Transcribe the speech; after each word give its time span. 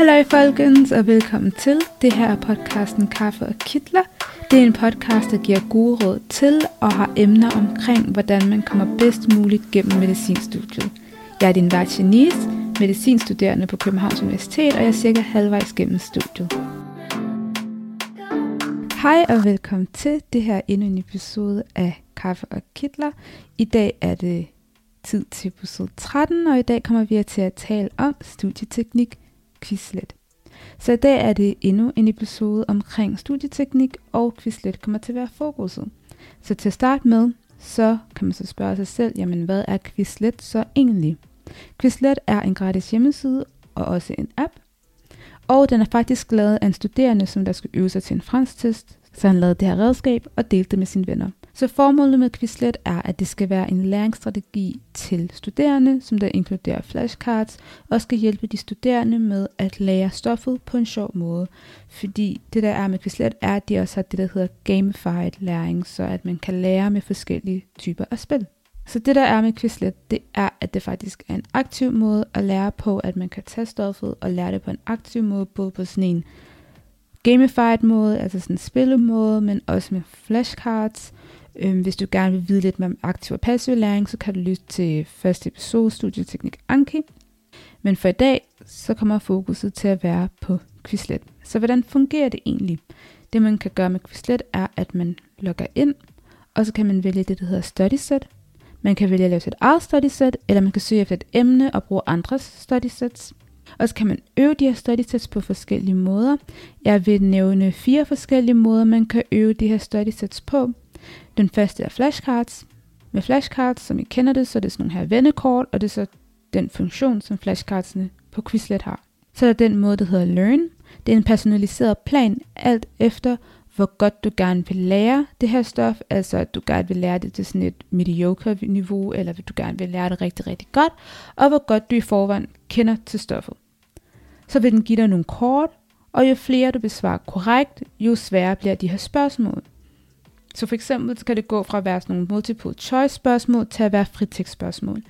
Hallo 0.00 0.22
folkens, 0.30 0.92
og 0.92 1.06
velkommen 1.06 1.52
til. 1.52 1.80
Det 2.02 2.12
her 2.12 2.28
er 2.28 2.36
podcasten 2.36 3.06
Kaffe 3.06 3.46
og 3.46 3.54
Kitler. 3.54 4.02
Det 4.50 4.58
er 4.58 4.62
en 4.62 4.72
podcast, 4.72 5.30
der 5.30 5.38
giver 5.38 5.58
gode 5.70 6.06
råd 6.06 6.20
til 6.28 6.60
og 6.80 6.92
har 6.92 7.12
emner 7.16 7.50
omkring, 7.50 8.12
hvordan 8.12 8.48
man 8.48 8.62
kommer 8.62 8.96
bedst 8.98 9.20
muligt 9.34 9.62
gennem 9.72 9.98
medicinstudiet. 9.98 10.92
Jeg 11.40 11.48
er 11.48 11.52
din 11.52 11.72
vært 11.72 11.98
Janice, 11.98 12.48
medicinstuderende 12.80 13.66
på 13.66 13.76
Københavns 13.76 14.22
Universitet, 14.22 14.74
og 14.74 14.80
jeg 14.80 14.88
er 14.88 14.92
cirka 14.92 15.20
halvvejs 15.20 15.72
gennem 15.72 15.98
studiet. 15.98 16.52
Hej 19.02 19.24
og 19.28 19.44
velkommen 19.44 19.88
til. 19.92 20.22
Det 20.32 20.42
her 20.42 20.56
er 20.56 20.62
endnu 20.68 20.86
en 20.86 20.98
episode 20.98 21.62
af 21.74 22.02
Kaffe 22.16 22.46
og 22.50 22.62
Kitler. 22.74 23.10
I 23.58 23.64
dag 23.64 23.98
er 24.00 24.14
det 24.14 24.46
tid 25.02 25.24
til 25.30 25.48
episode 25.48 25.90
13, 25.96 26.46
og 26.46 26.58
i 26.58 26.62
dag 26.62 26.82
kommer 26.82 27.04
vi 27.04 27.22
til 27.22 27.40
at 27.40 27.54
tale 27.54 27.88
om 27.98 28.14
studieteknik 28.20 29.18
Quizlet. 29.62 30.14
Så 30.78 30.92
i 30.92 30.96
dag 30.96 31.20
er 31.28 31.32
det 31.32 31.54
endnu 31.60 31.92
en 31.96 32.08
episode 32.08 32.64
omkring 32.68 33.18
studieteknik, 33.18 33.96
og 34.12 34.34
Quizlet 34.38 34.82
kommer 34.82 34.98
til 34.98 35.12
at 35.12 35.16
være 35.16 35.28
fokuset. 35.34 35.88
Så 36.42 36.54
til 36.54 36.68
at 36.68 36.72
starte 36.72 37.08
med, 37.08 37.32
så 37.58 37.98
kan 38.14 38.26
man 38.26 38.32
så 38.32 38.46
spørge 38.46 38.76
sig 38.76 38.86
selv, 38.86 39.12
jamen 39.16 39.42
hvad 39.44 39.64
er 39.68 39.78
Quizlet 39.84 40.42
så 40.42 40.64
egentlig? 40.76 41.16
Quizlet 41.80 42.18
er 42.26 42.40
en 42.40 42.54
gratis 42.54 42.90
hjemmeside 42.90 43.44
og 43.74 43.84
også 43.84 44.14
en 44.18 44.28
app, 44.36 44.52
og 45.48 45.70
den 45.70 45.80
er 45.80 45.86
faktisk 45.92 46.32
lavet 46.32 46.58
af 46.62 46.66
en 46.66 46.72
studerende, 46.72 47.26
som 47.26 47.44
der 47.44 47.52
skulle 47.52 47.78
øve 47.78 47.88
sig 47.88 48.02
til 48.02 48.14
en 48.14 48.20
fransk 48.20 48.58
test, 48.58 48.98
så 49.12 49.26
han 49.26 49.40
lavede 49.40 49.54
det 49.54 49.68
her 49.68 49.76
redskab 49.76 50.26
og 50.36 50.50
delte 50.50 50.70
det 50.70 50.78
med 50.78 50.86
sine 50.86 51.06
venner. 51.06 51.30
Så 51.54 51.68
formålet 51.68 52.20
med 52.20 52.30
Quizlet 52.30 52.76
er, 52.84 53.02
at 53.02 53.18
det 53.18 53.26
skal 53.26 53.50
være 53.50 53.70
en 53.70 53.86
læringsstrategi 53.86 54.80
til 54.94 55.30
studerende, 55.34 56.00
som 56.00 56.18
der 56.18 56.28
inkluderer 56.34 56.82
flashcards, 56.82 57.58
og 57.90 58.00
skal 58.00 58.18
hjælpe 58.18 58.46
de 58.46 58.56
studerende 58.56 59.18
med 59.18 59.46
at 59.58 59.80
lære 59.80 60.10
stoffet 60.10 60.62
på 60.62 60.76
en 60.76 60.86
sjov 60.86 61.10
måde. 61.14 61.46
Fordi 61.88 62.40
det 62.52 62.62
der 62.62 62.70
er 62.70 62.88
med 62.88 62.98
Quizlet, 62.98 63.34
er, 63.40 63.56
at 63.56 63.68
de 63.68 63.78
også 63.78 63.96
har 63.96 64.02
det, 64.02 64.18
der 64.18 64.28
hedder 64.34 64.48
gamified 64.64 65.32
læring, 65.38 65.86
så 65.86 66.02
at 66.02 66.24
man 66.24 66.38
kan 66.42 66.62
lære 66.62 66.90
med 66.90 67.00
forskellige 67.00 67.64
typer 67.78 68.04
af 68.10 68.18
spil. 68.18 68.46
Så 68.86 68.98
det 68.98 69.14
der 69.14 69.24
er 69.24 69.40
med 69.40 69.52
Quizlet, 69.52 70.10
det 70.10 70.18
er, 70.34 70.48
at 70.60 70.74
det 70.74 70.82
faktisk 70.82 71.22
er 71.28 71.34
en 71.34 71.44
aktiv 71.54 71.92
måde 71.92 72.24
at 72.34 72.44
lære 72.44 72.72
på, 72.72 72.98
at 72.98 73.16
man 73.16 73.28
kan 73.28 73.42
tage 73.42 73.66
stoffet 73.66 74.14
og 74.20 74.30
lære 74.30 74.52
det 74.52 74.62
på 74.62 74.70
en 74.70 74.78
aktiv 74.86 75.22
måde, 75.22 75.46
både 75.46 75.70
på 75.70 75.84
sådan 75.84 76.04
en 76.04 76.24
gamified 77.22 77.82
måde, 77.82 78.18
altså 78.18 78.40
sådan 78.40 78.54
en 78.54 78.58
spillemåde, 78.58 79.40
men 79.40 79.60
også 79.66 79.94
med 79.94 80.02
flashcards. 80.12 81.12
Øhm, 81.56 81.80
hvis 81.80 81.96
du 81.96 82.06
gerne 82.12 82.32
vil 82.32 82.48
vide 82.48 82.60
lidt 82.60 82.78
mere 82.78 82.86
om 82.90 82.98
aktiv 83.02 83.34
og 83.34 83.40
passiv 83.40 83.76
læring, 83.76 84.08
så 84.08 84.16
kan 84.16 84.34
du 84.34 84.40
lytte 84.40 84.62
til 84.68 85.04
første 85.04 85.48
episode, 85.48 85.90
Studieteknik 85.90 86.56
Anki. 86.68 87.02
Men 87.82 87.96
for 87.96 88.08
i 88.08 88.12
dag, 88.12 88.48
så 88.66 88.94
kommer 88.94 89.18
fokuset 89.18 89.74
til 89.74 89.88
at 89.88 90.04
være 90.04 90.28
på 90.40 90.58
Quizlet. 90.84 91.22
Så 91.44 91.58
hvordan 91.58 91.84
fungerer 91.84 92.28
det 92.28 92.40
egentlig? 92.46 92.78
Det 93.32 93.42
man 93.42 93.58
kan 93.58 93.70
gøre 93.74 93.90
med 93.90 94.00
Quizlet 94.08 94.42
er, 94.52 94.66
at 94.76 94.94
man 94.94 95.16
logger 95.38 95.66
ind, 95.74 95.94
og 96.54 96.66
så 96.66 96.72
kan 96.72 96.86
man 96.86 97.04
vælge 97.04 97.22
det, 97.22 97.40
der 97.40 97.46
hedder 97.46 97.62
Study 97.62 97.96
Set. 97.96 98.28
Man 98.82 98.94
kan 98.94 99.10
vælge 99.10 99.24
at 99.24 99.30
lave 99.30 99.40
sit 99.40 99.54
eget 99.60 99.82
study 99.82 100.08
set, 100.08 100.36
eller 100.48 100.60
man 100.60 100.72
kan 100.72 100.80
søge 100.80 101.00
efter 101.00 101.16
et 101.16 101.24
emne 101.32 101.74
og 101.74 101.84
bruge 101.84 102.02
andres 102.06 102.42
study 102.42 102.86
sets. 102.88 103.32
Og 103.78 103.88
så 103.88 103.94
kan 103.94 104.06
man 104.06 104.18
øve 104.36 104.54
de 104.54 104.66
her 104.66 104.74
study 104.74 105.00
sets 105.08 105.28
på 105.28 105.40
forskellige 105.40 105.94
måder. 105.94 106.36
Jeg 106.84 107.06
vil 107.06 107.22
nævne 107.22 107.72
fire 107.72 108.04
forskellige 108.04 108.54
måder, 108.54 108.84
man 108.84 109.06
kan 109.06 109.22
øve 109.32 109.52
de 109.52 109.68
her 109.68 109.78
study 109.78 110.10
sets 110.10 110.40
på. 110.40 110.70
Den 111.36 111.48
første 111.48 111.82
er 111.82 111.88
flashcards. 111.88 112.66
Med 113.12 113.22
flashcards, 113.22 113.80
som 113.80 113.98
I 113.98 114.02
kender 114.02 114.32
det, 114.32 114.48
så 114.48 114.58
er 114.58 114.60
det 114.60 114.72
sådan 114.72 114.86
nogle 114.86 114.98
her 114.98 115.06
vennekort, 115.06 115.66
og 115.72 115.80
det 115.80 115.86
er 115.86 115.90
så 115.90 116.06
den 116.52 116.70
funktion, 116.70 117.20
som 117.20 117.38
flashcardsene 117.38 118.10
på 118.30 118.42
Quizlet 118.50 118.82
har. 118.82 119.00
Så 119.34 119.46
er 119.46 119.52
der 119.52 119.68
den 119.68 119.76
måde, 119.76 119.96
der 119.96 120.04
hedder 120.04 120.24
Learn. 120.24 120.60
Det 121.06 121.12
er 121.12 121.16
en 121.16 121.22
personaliseret 121.22 121.98
plan, 121.98 122.40
alt 122.56 122.86
efter 122.98 123.36
hvor 123.76 123.96
godt 123.98 124.24
du 124.24 124.30
gerne 124.36 124.66
vil 124.66 124.76
lære 124.76 125.26
det 125.40 125.48
her 125.48 125.62
stof, 125.62 126.00
altså 126.10 126.36
at 126.36 126.54
du 126.54 126.60
gerne 126.66 126.88
vil 126.88 126.96
lære 126.96 127.18
det 127.18 127.32
til 127.32 127.46
sådan 127.46 127.62
et 127.62 127.74
mediocre 127.90 128.56
niveau, 128.62 129.12
eller 129.12 129.32
at 129.32 129.48
du 129.48 129.52
gerne 129.56 129.78
vil 129.78 129.88
lære 129.88 130.08
det 130.08 130.20
rigtig, 130.20 130.46
rigtig 130.46 130.68
godt, 130.72 130.92
og 131.36 131.48
hvor 131.48 131.66
godt 131.66 131.90
du 131.90 131.96
i 131.96 132.00
forvejen 132.00 132.46
kender 132.68 132.96
til 133.06 133.20
stoffet. 133.20 133.54
Så 134.48 134.60
vil 134.60 134.72
den 134.72 134.82
give 134.82 134.96
dig 134.96 135.08
nogle 135.08 135.24
kort, 135.24 135.70
og 136.12 136.28
jo 136.28 136.34
flere 136.34 136.70
du 136.70 136.78
besvarer 136.78 137.18
korrekt, 137.18 137.82
jo 138.00 138.14
sværere 138.14 138.56
bliver 138.56 138.74
de 138.74 138.88
her 138.88 138.96
spørgsmål. 138.96 139.62
Så 140.54 140.66
for 140.66 140.74
eksempel 140.74 141.18
så 141.18 141.24
kan 141.24 141.36
det 141.36 141.48
gå 141.48 141.62
fra 141.62 141.78
at 141.78 141.84
være 141.84 142.00
sådan 142.00 142.16
nogle 142.16 142.28
multiple 142.30 142.74
choice 142.78 143.14
spørgsmål 143.14 143.66
til 143.66 143.82
at 143.82 143.92
være 143.92 144.06
fritekstspørgsmål. 144.06 145.02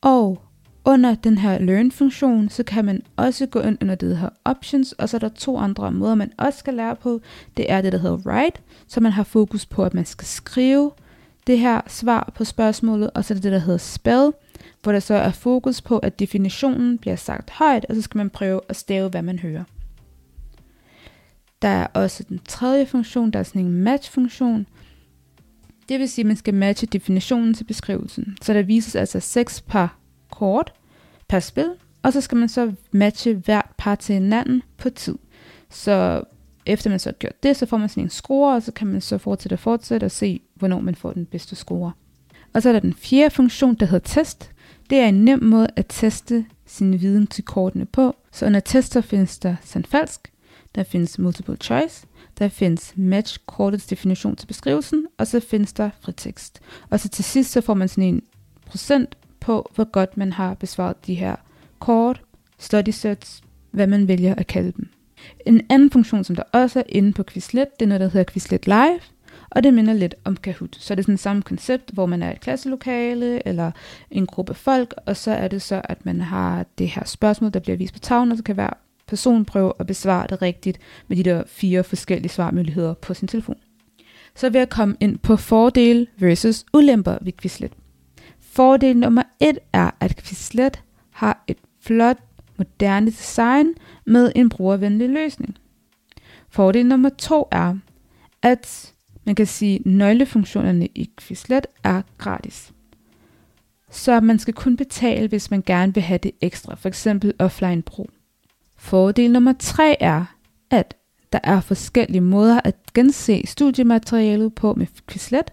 Og 0.00 0.42
under 0.84 1.14
den 1.14 1.38
her 1.38 1.58
learn-funktion, 1.58 2.48
så 2.48 2.62
kan 2.62 2.84
man 2.84 3.02
også 3.16 3.46
gå 3.46 3.60
ind 3.60 3.78
under 3.82 3.94
det 3.94 4.18
her 4.18 4.28
options, 4.44 4.92
og 4.92 5.08
så 5.08 5.16
er 5.16 5.18
der 5.18 5.28
to 5.28 5.58
andre 5.58 5.92
måder, 5.92 6.14
man 6.14 6.32
også 6.38 6.58
skal 6.58 6.74
lære 6.74 6.96
på. 6.96 7.20
Det 7.56 7.72
er 7.72 7.80
det, 7.80 7.92
der 7.92 7.98
hedder 7.98 8.16
write, 8.16 8.60
så 8.88 9.00
man 9.00 9.12
har 9.12 9.22
fokus 9.22 9.66
på, 9.66 9.84
at 9.84 9.94
man 9.94 10.04
skal 10.04 10.26
skrive 10.26 10.90
det 11.46 11.58
her 11.58 11.80
svar 11.86 12.32
på 12.34 12.44
spørgsmålet, 12.44 13.10
og 13.14 13.24
så 13.24 13.34
er 13.34 13.36
det 13.36 13.42
det, 13.42 13.52
der 13.52 13.58
hedder 13.58 13.78
spell, 13.78 14.32
hvor 14.82 14.92
der 14.92 15.00
så 15.00 15.14
er 15.14 15.30
fokus 15.30 15.82
på, 15.82 15.98
at 15.98 16.18
definitionen 16.18 16.98
bliver 16.98 17.16
sagt 17.16 17.50
højt, 17.50 17.86
og 17.88 17.94
så 17.94 18.02
skal 18.02 18.18
man 18.18 18.30
prøve 18.30 18.60
at 18.68 18.76
stave, 18.76 19.08
hvad 19.08 19.22
man 19.22 19.38
hører. 19.38 19.64
Der 21.62 21.68
er 21.68 21.86
også 21.94 22.22
den 22.28 22.40
tredje 22.48 22.86
funktion, 22.86 23.30
der 23.30 23.38
er 23.38 23.42
sådan 23.42 23.62
en 23.62 23.72
match-funktion. 23.72 24.66
Det 25.88 26.00
vil 26.00 26.08
sige, 26.08 26.22
at 26.22 26.26
man 26.26 26.36
skal 26.36 26.54
matche 26.54 26.86
definitionen 26.86 27.54
til 27.54 27.64
beskrivelsen. 27.64 28.36
Så 28.42 28.54
der 28.54 28.62
vises 28.62 28.94
altså 28.94 29.20
seks 29.20 29.60
par 29.60 29.96
kort 30.30 30.72
per 31.28 31.40
spil, 31.40 31.70
og 32.02 32.12
så 32.12 32.20
skal 32.20 32.38
man 32.38 32.48
så 32.48 32.72
matche 32.92 33.34
hvert 33.34 33.70
par 33.78 33.94
til 33.94 34.14
hinanden 34.14 34.62
på 34.76 34.90
tid. 34.90 35.18
Så 35.70 36.22
efter 36.66 36.90
man 36.90 36.98
så 36.98 37.08
har 37.08 37.14
gjort 37.14 37.42
det, 37.42 37.56
så 37.56 37.66
får 37.66 37.76
man 37.76 37.88
sådan 37.88 38.02
en 38.02 38.10
score, 38.10 38.54
og 38.54 38.62
så 38.62 38.72
kan 38.72 38.86
man 38.86 39.00
så 39.00 39.18
fortsætte 39.18 39.54
og 39.54 39.58
fortsætte 39.58 40.04
og 40.04 40.10
se, 40.10 40.40
hvornår 40.54 40.80
man 40.80 40.94
får 40.94 41.12
den 41.12 41.26
bedste 41.26 41.56
score. 41.56 41.92
Og 42.52 42.62
så 42.62 42.68
er 42.68 42.72
der 42.72 42.80
den 42.80 42.94
fjerde 42.94 43.34
funktion, 43.34 43.74
der 43.74 43.86
hedder 43.86 44.08
test. 44.08 44.50
Det 44.90 44.98
er 44.98 45.06
en 45.06 45.24
nem 45.24 45.42
måde 45.42 45.68
at 45.76 45.86
teste 45.88 46.44
sin 46.66 47.00
viden 47.00 47.26
til 47.26 47.44
kortene 47.44 47.86
på. 47.86 48.16
Så 48.32 48.46
under 48.46 48.60
tester 48.60 49.00
findes 49.00 49.38
der 49.38 49.56
sand 49.62 49.84
falsk, 49.84 50.32
der 50.74 50.82
findes 50.82 51.18
multiple 51.18 51.56
choice, 51.56 52.06
der 52.38 52.48
findes 52.48 52.92
match 52.96 53.38
kortets 53.46 53.86
definition 53.86 54.36
til 54.36 54.46
beskrivelsen, 54.46 55.06
og 55.18 55.26
så 55.26 55.40
findes 55.40 55.72
der 55.72 55.90
fritekst. 56.00 56.60
Og 56.90 57.00
så 57.00 57.08
til 57.08 57.24
sidst 57.24 57.52
så 57.52 57.60
får 57.60 57.74
man 57.74 57.88
sådan 57.88 58.04
en 58.04 58.22
procent 58.66 59.16
på, 59.40 59.70
hvor 59.74 59.84
godt 59.84 60.16
man 60.16 60.32
har 60.32 60.54
besvaret 60.54 61.06
de 61.06 61.14
her 61.14 61.36
kort, 61.78 62.22
study 62.58 62.90
sets, 62.90 63.42
hvad 63.70 63.86
man 63.86 64.08
vælger 64.08 64.34
at 64.34 64.46
kalde 64.46 64.72
dem. 64.72 64.88
En 65.46 65.66
anden 65.70 65.90
funktion, 65.90 66.24
som 66.24 66.36
der 66.36 66.42
også 66.52 66.78
er 66.78 66.84
inde 66.88 67.12
på 67.12 67.22
Quizlet, 67.22 67.68
det 67.80 67.86
er 67.86 67.88
noget, 67.88 68.00
der 68.00 68.08
hedder 68.08 68.32
Quizlet 68.32 68.66
Live, 68.66 69.00
og 69.50 69.62
det 69.62 69.74
minder 69.74 69.92
lidt 69.92 70.14
om 70.24 70.36
Kahoot. 70.36 70.76
Så 70.76 70.94
det 70.94 71.00
er 71.00 71.04
sådan 71.04 71.18
samme 71.18 71.42
koncept, 71.42 71.90
hvor 71.90 72.06
man 72.06 72.22
er 72.22 72.32
et 72.32 72.40
klasselokale 72.40 73.48
eller 73.48 73.70
en 74.10 74.26
gruppe 74.26 74.54
folk, 74.54 74.94
og 75.06 75.16
så 75.16 75.30
er 75.30 75.48
det 75.48 75.62
så, 75.62 75.82
at 75.84 76.06
man 76.06 76.20
har 76.20 76.66
det 76.78 76.88
her 76.88 77.04
spørgsmål, 77.04 77.50
der 77.50 77.60
bliver 77.60 77.76
vist 77.76 77.92
på 77.92 77.98
tavlen, 77.98 78.32
og 78.32 78.38
så 78.38 78.44
kan 78.44 78.54
hver 78.54 78.70
person 79.10 79.46
og 79.54 79.86
besvare 79.86 80.26
det 80.26 80.42
rigtigt 80.42 80.78
med 81.08 81.16
de 81.16 81.22
der 81.22 81.42
fire 81.46 81.84
forskellige 81.84 82.32
svarmuligheder 82.32 82.94
på 82.94 83.14
sin 83.14 83.28
telefon. 83.28 83.56
Så 84.34 84.50
vil 84.50 84.58
jeg 84.58 84.68
komme 84.68 84.96
ind 85.00 85.18
på 85.18 85.36
fordele 85.36 86.06
versus 86.18 86.64
ulemper 86.74 87.18
ved 87.20 87.32
Quizlet. 87.32 87.72
Fordel 88.40 88.96
nummer 88.96 89.22
et 89.40 89.58
er, 89.72 89.90
at 90.00 90.16
Quizlet 90.16 90.82
har 91.10 91.44
et 91.46 91.56
flot, 91.80 92.18
moderne 92.56 93.06
design 93.06 93.74
med 94.04 94.32
en 94.36 94.48
brugervenlig 94.48 95.08
løsning. 95.08 95.56
Fordel 96.48 96.86
nummer 96.86 97.08
to 97.08 97.48
er, 97.52 97.76
at 98.42 98.92
man 99.24 99.34
kan 99.34 99.46
sige, 99.46 99.76
at 99.76 99.86
nøglefunktionerne 99.86 100.86
i 100.86 101.10
Quizlet 101.20 101.66
er 101.84 102.02
gratis. 102.18 102.72
Så 103.90 104.20
man 104.20 104.38
skal 104.38 104.54
kun 104.54 104.76
betale, 104.76 105.28
hvis 105.28 105.50
man 105.50 105.62
gerne 105.66 105.94
vil 105.94 106.02
have 106.02 106.18
det 106.18 106.32
ekstra, 106.40 106.74
f.eks. 106.74 107.06
offline 107.38 107.82
brug. 107.82 108.10
Fordel 108.80 109.32
nummer 109.32 109.54
tre 109.58 110.02
er, 110.02 110.24
at 110.70 110.94
der 111.32 111.38
er 111.44 111.60
forskellige 111.60 112.20
måder 112.20 112.60
at 112.64 112.76
gense 112.94 113.42
studiematerialet 113.46 114.54
på 114.54 114.74
med 114.74 114.86
Quizlet, 115.08 115.50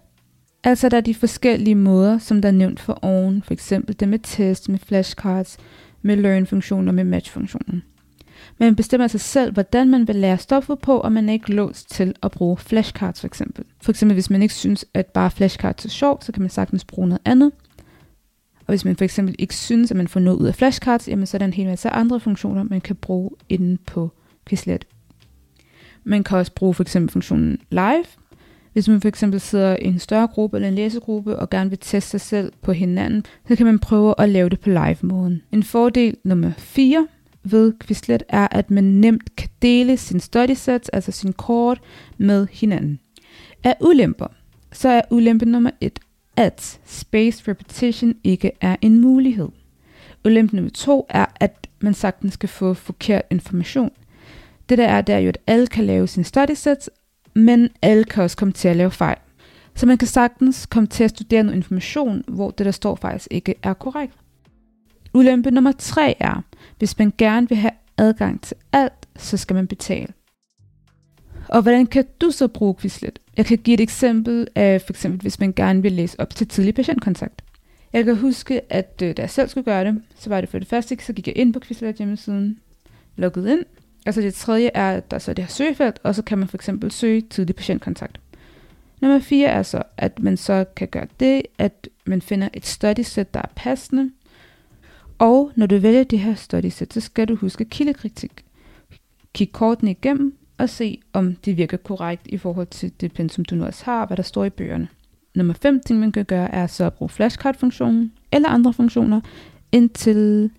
Altså 0.64 0.88
der 0.88 0.96
er 0.96 1.00
de 1.00 1.14
forskellige 1.14 1.74
måder, 1.74 2.18
som 2.18 2.42
der 2.42 2.48
er 2.48 2.52
nævnt 2.52 2.80
for 2.80 2.98
oven, 3.02 3.42
for 3.42 3.52
eksempel 3.52 4.00
det 4.00 4.08
med 4.08 4.18
test, 4.18 4.68
med 4.68 4.78
flashcards, 4.78 5.58
med 6.02 6.16
learn-funktionen 6.16 6.88
og 6.88 6.94
med 6.94 7.04
match-funktionen. 7.04 7.82
Man 8.58 8.76
bestemmer 8.76 9.06
sig 9.06 9.20
selv, 9.20 9.52
hvordan 9.52 9.90
man 9.90 10.08
vil 10.08 10.16
lære 10.16 10.38
stoffet 10.38 10.78
på, 10.78 10.98
og 10.98 11.12
man 11.12 11.28
er 11.28 11.32
ikke 11.32 11.52
låst 11.52 11.90
til 11.90 12.14
at 12.22 12.30
bruge 12.30 12.56
flashcards 12.56 13.20
for 13.20 13.26
eksempel. 13.26 13.64
For 13.82 13.92
eksempel 13.92 14.14
hvis 14.14 14.30
man 14.30 14.42
ikke 14.42 14.54
synes, 14.54 14.84
at 14.94 15.06
bare 15.06 15.30
flashcards 15.30 15.84
er 15.84 15.88
sjovt, 15.88 16.24
så 16.24 16.32
kan 16.32 16.42
man 16.42 16.50
sagtens 16.50 16.84
bruge 16.84 17.08
noget 17.08 17.22
andet. 17.24 17.52
Og 18.68 18.72
hvis 18.72 18.84
man 18.84 18.96
for 18.96 19.04
eksempel 19.04 19.34
ikke 19.38 19.54
synes, 19.54 19.90
at 19.90 19.96
man 19.96 20.08
får 20.08 20.20
noget 20.20 20.38
ud 20.38 20.46
af 20.46 20.54
flashcards, 20.54 21.08
jamen 21.08 21.26
så 21.26 21.36
er 21.36 21.38
der 21.38 21.46
en 21.46 21.52
hel 21.52 21.66
masse 21.66 21.90
andre 21.90 22.20
funktioner, 22.20 22.62
man 22.62 22.80
kan 22.80 22.96
bruge 22.96 23.30
inde 23.48 23.78
på 23.86 24.12
Quizlet. 24.48 24.86
Man 26.04 26.24
kan 26.24 26.38
også 26.38 26.52
bruge 26.54 26.74
for 26.74 26.82
eksempel 26.82 27.12
funktionen 27.12 27.58
live, 27.70 28.04
hvis 28.72 28.88
man 28.88 29.00
for 29.00 29.08
eksempel 29.08 29.40
sidder 29.40 29.76
i 29.76 29.84
en 29.84 29.98
større 29.98 30.26
gruppe 30.26 30.56
eller 30.56 30.68
en 30.68 30.74
læsegruppe 30.74 31.38
og 31.38 31.50
gerne 31.50 31.70
vil 31.70 31.78
teste 31.78 32.10
sig 32.10 32.20
selv 32.20 32.52
på 32.62 32.72
hinanden, 32.72 33.24
så 33.48 33.56
kan 33.56 33.66
man 33.66 33.78
prøve 33.78 34.14
at 34.18 34.28
lave 34.28 34.48
det 34.48 34.60
på 34.60 34.70
live-måden. 34.70 35.42
En 35.52 35.62
fordel 35.62 36.16
nummer 36.24 36.52
4 36.58 37.06
ved 37.44 37.72
Quizlet 37.80 38.22
er, 38.28 38.48
at 38.50 38.70
man 38.70 38.84
nemt 38.84 39.36
kan 39.36 39.48
dele 39.62 39.96
sin 39.96 40.20
study 40.20 40.54
sets, 40.54 40.88
altså 40.88 41.12
sin 41.12 41.32
kort, 41.32 41.80
med 42.18 42.46
hinanden. 42.52 43.00
Af 43.64 43.76
ulemper, 43.80 44.26
så 44.72 44.88
er 44.88 45.02
ulempe 45.10 45.44
nummer 45.44 45.70
1, 45.80 45.98
at 46.38 46.80
space 46.84 47.50
repetition 47.50 48.14
ikke 48.24 48.52
er 48.60 48.76
en 48.82 49.00
mulighed. 49.00 49.48
Ulempe 50.24 50.56
nummer 50.56 50.70
to 50.70 51.06
er, 51.08 51.26
at 51.36 51.68
man 51.80 51.94
sagtens 51.94 52.34
skal 52.34 52.48
få 52.48 52.74
forkert 52.74 53.22
information. 53.30 53.90
Det 54.68 54.78
der 54.78 54.86
er, 54.88 55.00
det 55.00 55.14
er 55.14 55.18
jo, 55.18 55.28
at 55.28 55.38
alle 55.46 55.66
kan 55.66 55.84
lave 55.84 56.06
sin 56.06 56.24
study 56.24 56.54
sets, 56.54 56.90
men 57.34 57.68
alle 57.82 58.04
kan 58.04 58.22
også 58.22 58.36
komme 58.36 58.52
til 58.52 58.68
at 58.68 58.76
lave 58.76 58.90
fejl. 58.90 59.16
Så 59.74 59.86
man 59.86 59.98
kan 59.98 60.08
sagtens 60.08 60.66
komme 60.66 60.86
til 60.86 61.04
at 61.04 61.10
studere 61.10 61.42
noget 61.42 61.56
information, 61.56 62.24
hvor 62.28 62.50
det 62.50 62.66
der 62.66 62.72
står 62.72 62.94
faktisk 62.94 63.28
ikke 63.30 63.54
er 63.62 63.74
korrekt. 63.74 64.14
Ulempe 65.14 65.50
nummer 65.50 65.72
tre 65.72 66.16
er, 66.20 66.42
hvis 66.78 66.98
man 66.98 67.12
gerne 67.18 67.48
vil 67.48 67.58
have 67.58 67.72
adgang 67.96 68.42
til 68.42 68.56
alt, 68.72 69.08
så 69.16 69.36
skal 69.36 69.54
man 69.54 69.66
betale. 69.66 70.12
Og 71.48 71.62
hvordan 71.62 71.86
kan 71.86 72.04
du 72.20 72.30
så 72.30 72.48
bruge 72.48 72.74
Quizlet? 72.80 73.18
Jeg 73.36 73.46
kan 73.46 73.58
give 73.58 73.74
et 73.74 73.80
eksempel 73.80 74.48
af, 74.54 74.82
for 74.82 74.92
eksempel 74.92 75.20
hvis 75.20 75.40
man 75.40 75.52
gerne 75.52 75.82
vil 75.82 75.92
læse 75.92 76.20
op 76.20 76.34
til 76.34 76.48
tidlig 76.48 76.74
patientkontakt. 76.74 77.42
Jeg 77.92 78.04
kan 78.04 78.16
huske, 78.16 78.72
at 78.72 79.02
øh, 79.02 79.16
da 79.16 79.22
jeg 79.22 79.30
selv 79.30 79.48
skulle 79.48 79.64
gøre 79.64 79.84
det, 79.84 80.02
så 80.16 80.28
var 80.28 80.40
det 80.40 80.50
for 80.50 80.58
det 80.58 80.68
første, 80.68 80.96
så 81.00 81.12
gik 81.12 81.26
jeg 81.26 81.38
ind 81.38 81.52
på 81.52 81.60
Quizlet 81.60 81.96
hjemmesiden, 81.96 82.58
logget 83.16 83.52
ind, 83.52 83.64
og 84.06 84.14
så 84.14 84.20
det 84.20 84.34
tredje 84.34 84.70
er, 84.74 84.90
at 84.90 85.10
der 85.10 85.18
så 85.18 85.30
er 85.30 85.34
det 85.34 85.44
her 85.44 85.48
søgefelt, 85.50 85.98
og 86.02 86.14
så 86.14 86.22
kan 86.22 86.38
man 86.38 86.48
for 86.48 86.56
eksempel 86.56 86.90
søge 86.90 87.20
tidlig 87.20 87.56
patientkontakt. 87.56 88.20
Nummer 89.00 89.18
4 89.18 89.48
er 89.48 89.62
så, 89.62 89.82
at 89.96 90.22
man 90.22 90.36
så 90.36 90.64
kan 90.76 90.88
gøre 90.88 91.06
det, 91.20 91.42
at 91.58 91.88
man 92.06 92.22
finder 92.22 92.48
et 92.54 92.66
study 92.66 93.00
set, 93.00 93.34
der 93.34 93.40
er 93.40 93.52
passende. 93.56 94.10
Og 95.18 95.52
når 95.56 95.66
du 95.66 95.78
vælger 95.78 96.04
det 96.04 96.18
her 96.18 96.34
study 96.34 96.68
set, 96.68 96.94
så 96.94 97.00
skal 97.00 97.28
du 97.28 97.34
huske 97.36 97.64
kildekritik. 97.64 98.44
Kig 99.32 99.52
kortene 99.52 99.90
igennem 99.90 100.38
og 100.58 100.68
se, 100.68 101.00
om 101.12 101.34
det 101.34 101.56
virker 101.56 101.76
korrekt 101.76 102.26
i 102.26 102.36
forhold 102.36 102.66
til 102.66 102.92
det 103.00 103.12
pensum, 103.12 103.44
du 103.44 103.54
nu 103.54 103.64
også 103.64 103.84
har, 103.84 104.06
hvad 104.06 104.16
der 104.16 104.22
står 104.22 104.44
i 104.44 104.50
bøgerne. 104.50 104.88
Nummer 105.34 105.54
5 105.54 105.80
ting, 105.80 106.00
man 106.00 106.12
kan 106.12 106.24
gøre, 106.24 106.50
er 106.50 106.66
så 106.66 106.84
at 106.84 106.94
bruge 106.94 107.08
flashcard-funktionen 107.08 108.12
eller 108.32 108.48
andre 108.48 108.72
funktioner, 108.72 109.20
indtil 109.72 110.50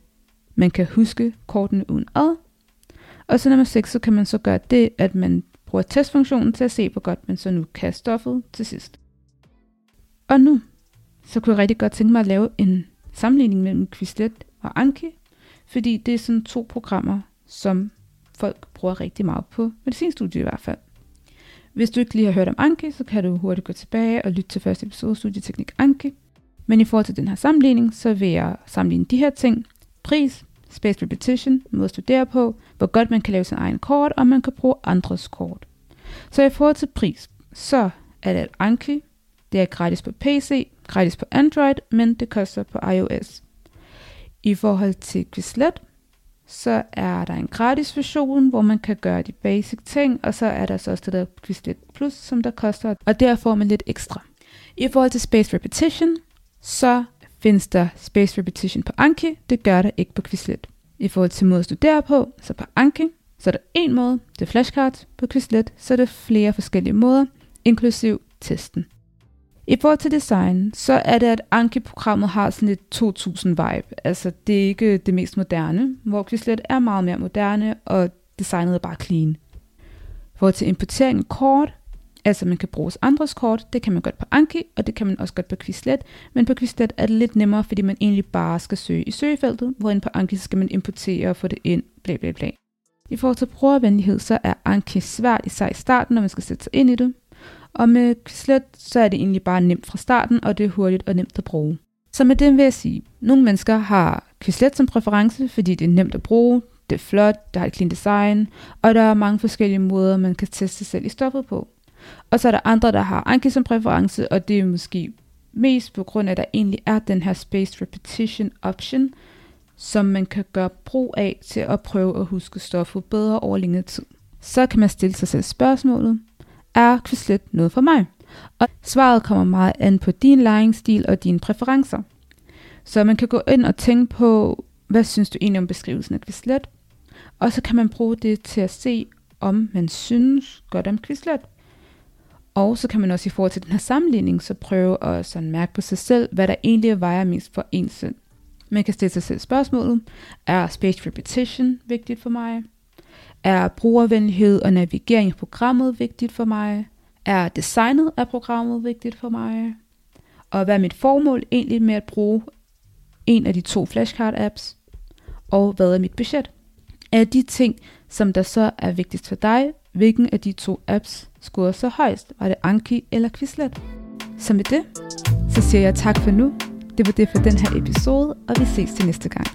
man 0.56 0.72
kan 0.72 0.86
huske 0.86 1.34
kortene 1.48 1.90
uden 1.92 2.06
ad. 2.16 2.36
Og 3.28 3.40
så 3.40 3.50
nummer 3.50 3.66
6, 3.66 3.92
så 3.92 4.00
kan 4.00 4.14
man 4.14 4.26
så 4.26 4.38
gøre 4.38 4.60
det, 4.70 4.90
at 4.98 5.16
man 5.16 5.44
bruger 5.66 5.84
testfunktionen 5.84 6.54
til 6.54 6.64
at 6.64 6.72
se, 6.72 6.90
hvor 6.90 7.02
godt 7.02 7.28
man 7.28 7.38
så 7.38 7.52
nu 7.52 7.66
kan 7.74 7.94
stoffet 7.94 8.44
til 8.54 8.66
sidst. 8.66 9.00
Og 10.28 10.40
nu, 10.40 10.62
så 11.26 11.40
kunne 11.40 11.52
jeg 11.52 11.58
rigtig 11.58 11.78
godt 11.78 11.92
tænke 11.92 12.12
mig 12.12 12.20
at 12.20 12.28
lave 12.28 12.50
en 12.58 12.86
sammenligning 13.12 13.62
mellem 13.62 13.88
Quizlet 13.88 14.46
og 14.62 14.82
Anki, 14.82 15.08
fordi 15.66 15.98
det 15.98 16.14
er 16.14 16.18
sådan 16.18 16.44
to 16.44 16.66
programmer, 16.70 17.22
som 17.46 17.92
folk 18.40 18.68
bruger 18.74 19.02
rigtig 19.02 19.26
meget 19.26 19.46
på 19.46 19.72
medicinstudiet 19.86 20.42
i 20.42 20.44
hvert 20.44 20.60
fald. 20.60 20.78
Hvis 21.74 21.90
du 21.90 22.00
ikke 22.00 22.14
lige 22.14 22.26
har 22.26 22.34
hørt 22.34 22.48
om 22.48 22.56
Anki, 22.58 22.92
så 22.92 23.04
kan 23.04 23.24
du 23.24 23.38
hurtigt 23.38 23.66
gå 23.66 23.74
tilbage 23.74 24.26
og 24.26 24.32
lytte 24.32 24.50
til 24.50 24.62
første 24.62 24.86
episode 24.86 25.16
Studieteknik 25.16 25.72
Anki. 25.78 26.14
Men 26.66 26.82
i 26.82 26.86
forhold 26.86 27.06
til 27.06 27.16
den 27.16 27.28
her 27.28 27.36
sammenligning, 27.36 27.94
så 27.94 28.14
vil 28.14 28.30
jeg 28.30 28.56
sammenligne 28.66 29.06
de 29.06 29.18
her 29.18 29.30
ting. 29.30 29.66
Pris, 30.04 30.46
space 30.70 31.00
repetition, 31.02 31.62
måde 31.72 31.84
at 31.86 31.90
studere 31.90 32.26
på, 32.26 32.56
hvor 32.78 32.88
godt 32.88 33.10
man 33.10 33.22
kan 33.22 33.32
lave 33.32 33.44
sin 33.44 33.58
egen 33.58 33.80
kort, 33.80 34.14
og 34.18 34.28
man 34.28 34.42
kan 34.42 34.54
bruge 34.54 34.76
andres 34.84 35.28
kort. 35.28 35.66
Så 36.32 36.44
i 36.44 36.50
forhold 36.50 36.76
til 36.76 36.88
pris, 36.88 37.30
så 37.54 37.90
er 38.24 38.34
det 38.34 38.48
Anki. 38.60 39.04
Det 39.52 39.62
er 39.62 39.66
gratis 39.66 40.02
på 40.02 40.12
PC, 40.12 40.68
gratis 40.88 41.18
på 41.18 41.26
Android, 41.32 41.76
men 41.92 42.14
det 42.14 42.30
koster 42.30 42.64
på 42.64 42.90
iOS. 42.90 43.44
I 44.44 44.56
forhold 44.56 44.94
til 44.94 45.26
Quizlet, 45.32 45.82
så 46.50 46.84
er 46.94 47.26
der 47.26 47.34
en 47.34 47.48
gratis 47.48 47.98
version, 47.98 48.50
hvor 48.50 48.62
man 48.62 48.80
kan 48.80 48.96
gøre 48.96 49.22
de 49.22 49.32
basic 49.32 49.80
ting, 49.86 50.20
og 50.24 50.34
så 50.34 50.46
er 50.46 50.66
der 50.66 50.78
så 50.78 50.92
også 50.92 51.04
det 51.06 51.14
der 51.14 51.26
Quizlet 51.44 51.78
Plus, 51.94 52.14
som 52.14 52.44
der 52.44 52.52
koster, 52.52 52.96
og 53.06 53.20
der 53.20 53.36
får 53.36 53.56
man 53.56 53.68
lidt 53.68 53.84
ekstra. 53.86 54.22
I 54.78 54.88
forhold 54.88 55.12
til 55.12 55.22
Space 55.22 55.56
Repetition, 55.56 56.16
så 56.62 57.04
findes 57.40 57.68
der 57.68 57.88
Space 57.96 58.42
Repetition 58.42 58.84
på 58.84 58.92
Anki, 58.98 59.38
det 59.50 59.64
gør 59.64 59.82
der 59.82 59.92
ikke 59.98 60.14
på 60.14 60.22
Quizlet. 60.22 60.68
I 61.00 61.08
forhold 61.08 61.30
til 61.30 61.48
måde 61.48 61.60
at 61.60 61.66
studere 61.66 62.02
på, 62.02 62.34
så 62.42 62.54
på 62.54 62.64
Anki, 62.76 63.08
så 63.40 63.50
er 63.50 63.52
der 63.52 63.60
en 63.74 63.94
måde, 63.94 64.20
det 64.40 64.42
er 64.42 64.52
flashcards. 64.52 65.08
På 65.18 65.28
Quizlet, 65.28 65.74
så 65.78 65.94
er 65.94 65.96
der 65.96 66.06
flere 66.06 66.54
forskellige 66.54 66.94
måder, 66.94 67.26
inklusiv 67.66 68.22
testen. 68.42 68.86
I 69.70 69.78
forhold 69.82 69.98
til 69.98 70.12
design, 70.12 70.74
så 70.74 70.94
er 71.06 71.18
det, 71.18 71.28
at 71.28 71.42
Anki-programmet 71.52 72.30
har 72.30 72.50
sådan 72.50 72.70
et 72.70 72.80
2000-vibe. 72.96 73.94
Altså, 74.04 74.32
det 74.48 74.64
er 74.64 74.68
ikke 74.68 74.98
det 74.98 75.14
mest 75.14 75.38
moderne, 75.38 75.96
hvor 76.04 76.24
Quizlet 76.24 76.62
er 76.70 76.80
meget 76.80 77.04
mere 77.04 77.18
moderne, 77.18 77.76
og 77.86 78.10
designet 78.40 78.76
er 78.76 78.80
bare 78.80 78.96
clean. 79.02 79.38
Hvor 80.40 80.52
til 80.52 80.68
importering 80.68 81.20
af 81.20 81.30
kort, 81.30 81.74
altså 82.26 82.46
man 82.46 82.58
kan 82.58 82.70
bruge 82.70 82.92
andres 83.02 83.34
kort, 83.34 83.68
det 83.74 83.82
kan 83.82 83.94
man 83.94 84.02
godt 84.02 84.18
på 84.18 84.26
Anki, 84.32 84.64
og 84.78 84.88
det 84.88 84.96
kan 84.96 85.08
man 85.08 85.20
også 85.20 85.34
godt 85.34 85.48
på 85.48 85.56
Quizlet, 85.56 86.02
men 86.34 86.46
på 86.46 86.54
Quizlet 86.54 86.94
er 86.98 87.06
det 87.06 87.16
lidt 87.16 87.36
nemmere, 87.36 87.64
fordi 87.64 87.82
man 87.82 87.98
egentlig 88.02 88.26
bare 88.26 88.60
skal 88.60 88.78
søge 88.78 89.04
i 89.04 89.12
søgefeltet, 89.12 89.74
hvor 89.78 90.00
på 90.04 90.10
Anki 90.14 90.36
så 90.36 90.44
skal 90.44 90.60
man 90.60 90.70
importere 90.72 91.30
og 91.30 91.36
få 91.36 91.48
det 91.48 91.60
ind, 91.64 91.84
bla 92.04 92.18
bla 92.18 92.32
bla. 92.32 92.50
I 93.10 93.16
forhold 93.16 93.36
til 93.36 93.46
brugervenlighed, 93.46 94.20
så 94.20 94.38
er 94.44 94.54
Anki 94.66 95.00
svært 95.00 95.42
især 95.44 95.70
i 95.70 95.74
starten, 95.74 96.14
når 96.14 96.22
man 96.22 96.30
skal 96.30 96.44
sætte 96.44 96.64
sig 96.64 96.72
ind 96.74 96.90
i 96.90 96.96
det, 96.96 97.14
og 97.74 97.90
med 97.90 98.16
Quizlet, 98.26 98.64
så 98.78 99.00
er 99.00 99.08
det 99.08 99.20
egentlig 99.20 99.44
bare 99.44 99.62
nemt 99.62 99.86
fra 99.86 99.98
starten, 99.98 100.44
og 100.44 100.58
det 100.58 100.64
er 100.64 100.70
hurtigt 100.70 101.04
og 101.10 101.16
nemt 101.16 101.38
at 101.38 101.44
bruge. 101.44 101.78
Så 102.12 102.24
med 102.24 102.36
det 102.36 102.58
vil 102.58 102.64
jeg 102.64 102.74
sige, 102.74 102.98
at 102.98 103.28
nogle 103.28 103.44
mennesker 103.44 103.78
har 103.78 104.28
Quizlet 104.42 104.76
som 104.76 104.86
præference, 104.86 105.50
fordi 105.50 105.76
det 105.76 105.86
er 105.86 105.90
nemt 105.90 106.16
at 106.16 106.24
bruge, 106.24 106.62
det 106.90 106.96
er 106.96 107.00
flot, 107.00 107.54
det 107.54 107.60
har 107.60 107.68
et 107.68 107.76
clean 107.76 107.92
design, 107.92 108.48
og 108.82 108.96
der 108.96 109.02
er 109.02 109.14
mange 109.14 109.40
forskellige 109.40 109.80
måder, 109.80 110.18
man 110.18 110.36
kan 110.36 110.48
teste 110.48 110.78
sig 110.78 110.88
selv 110.88 111.06
i 111.06 111.10
stoffet 111.10 111.46
på. 111.46 111.68
Og 112.32 112.40
så 112.40 112.48
er 112.48 112.52
der 112.52 112.60
andre, 112.64 112.92
der 112.92 113.02
har 113.02 113.24
Anki 113.26 113.50
som 113.50 113.64
præference, 113.64 114.32
og 114.32 114.48
det 114.48 114.60
er 114.60 114.66
måske 114.66 115.14
mest 115.54 115.94
på 115.94 116.04
grund 116.04 116.30
af, 116.30 116.32
at 116.32 116.38
der 116.38 116.46
egentlig 116.54 116.80
er 116.86 117.00
den 117.00 117.22
her 117.22 117.34
Spaced 117.34 117.82
Repetition 117.82 118.52
option, 118.62 119.10
som 119.76 120.06
man 120.06 120.26
kan 120.26 120.46
gøre 120.54 120.70
brug 120.70 121.14
af 121.18 121.40
til 121.42 121.60
at 121.60 121.82
prøve 121.82 122.20
at 122.20 122.26
huske 122.26 122.60
stoffet 122.60 123.04
bedre 123.04 123.40
over 123.40 123.58
længere 123.58 123.82
tid. 123.82 124.06
Så 124.42 124.66
kan 124.66 124.80
man 124.80 124.90
stille 124.90 125.16
sig 125.16 125.28
selv 125.28 125.44
spørgsmålet, 125.44 126.20
er 126.74 127.00
Quizlet 127.06 127.42
noget 127.52 127.72
for 127.72 127.82
mig? 127.82 128.06
Og 128.60 128.68
svaret 128.82 129.24
kommer 129.24 129.44
meget 129.44 129.74
an 129.80 130.00
på 130.00 130.12
din 130.12 130.42
læringsstil 130.42 131.06
og 131.08 131.24
dine 131.24 131.40
præferencer. 131.40 132.02
Så 132.84 133.04
man 133.04 133.16
kan 133.16 133.28
gå 133.28 133.42
ind 133.48 133.66
og 133.66 133.78
tænke 133.78 134.16
på, 134.16 134.64
hvad 134.88 135.04
synes 135.04 135.30
du 135.30 135.38
egentlig 135.42 135.60
om 135.60 135.68
beskrivelsen 135.68 136.16
af 136.16 136.22
Quizlet? 136.22 136.68
Og 137.40 137.54
så 137.54 137.62
kan 137.62 137.76
man 137.76 137.90
bruge 137.90 138.16
det 138.16 138.42
til 138.42 138.62
at 138.62 138.70
se, 138.70 139.06
om 139.40 139.70
man 139.74 139.88
synes 139.88 140.64
godt 140.70 140.88
om 140.88 140.98
Quizlet. 140.98 141.42
Og 142.54 142.78
så 142.78 142.88
kan 142.88 143.02
man 143.02 143.12
også 143.12 143.28
i 143.28 143.30
forhold 143.30 143.52
til 143.52 143.64
den 143.64 143.72
her 143.72 143.80
sammenligning, 143.80 144.42
så 144.42 144.54
prøve 144.54 145.04
at 145.04 145.26
sådan 145.26 145.52
mærke 145.52 145.74
på 145.74 145.82
sig 145.82 145.98
selv, 145.98 146.30
hvad 146.32 146.48
der 146.48 146.56
egentlig 146.64 147.00
vejer 147.00 147.24
mest 147.24 147.54
for 147.54 147.68
ens 147.72 147.92
selv. 147.92 148.16
Man 148.70 148.84
kan 148.84 148.94
stille 148.94 149.10
sig 149.10 149.24
selv 149.24 149.40
spørgsmålet, 149.40 150.02
er 150.48 150.68
spaced 150.68 151.08
repetition 151.08 151.80
vigtigt 151.86 152.22
for 152.22 152.30
mig? 152.30 152.64
Er 153.44 153.68
brugervenlighed 153.68 154.62
og 154.62 154.74
navigering 154.74 155.30
i 155.30 155.34
programmet 155.34 156.00
vigtigt 156.00 156.32
for 156.32 156.46
mig? 156.46 156.88
Er 157.26 157.50
designet 157.50 158.12
af 158.18 158.28
programmet 158.28 158.84
vigtigt 158.84 159.16
for 159.16 159.30
mig? 159.30 159.76
Og 160.52 160.66
hvad 160.66 160.76
er 160.76 160.80
mit 160.80 160.94
formål 160.94 161.44
egentlig 161.52 161.82
med 161.82 161.96
at 161.96 162.04
bruge 162.04 162.42
en 163.26 163.48
af 163.48 163.54
de 163.54 163.62
to 163.62 163.86
flashcard-apps? 163.86 164.76
Og 165.52 165.74
hvad 165.74 165.94
er 165.94 166.00
mit 166.00 166.16
budget? 166.16 166.52
Er 167.12 167.24
de 167.24 167.42
ting, 167.42 167.76
som 168.10 168.34
der 168.34 168.42
så 168.42 168.72
er 168.78 168.92
vigtigst 168.92 169.28
for 169.28 169.36
dig, 169.36 169.72
hvilken 169.92 170.30
af 170.32 170.40
de 170.40 170.52
to 170.52 170.80
apps 170.88 171.30
scorer 171.42 171.72
så 171.72 171.90
højst? 171.90 172.34
Var 172.40 172.48
det 172.48 172.56
Anki 172.64 173.06
eller 173.12 173.30
Quizlet? 173.30 173.82
Så 174.38 174.54
med 174.54 174.64
det, 174.64 174.82
så 175.50 175.62
siger 175.62 175.82
jeg 175.82 175.96
tak 175.96 176.18
for 176.18 176.32
nu. 176.32 176.54
Det 176.98 177.08
var 177.08 177.12
det 177.12 177.30
for 177.36 177.44
den 177.44 177.58
her 177.58 177.82
episode, 177.82 178.36
og 178.48 178.56
vi 178.60 178.66
ses 178.66 178.94
til 178.94 179.06
næste 179.06 179.30
gang. 179.30 179.48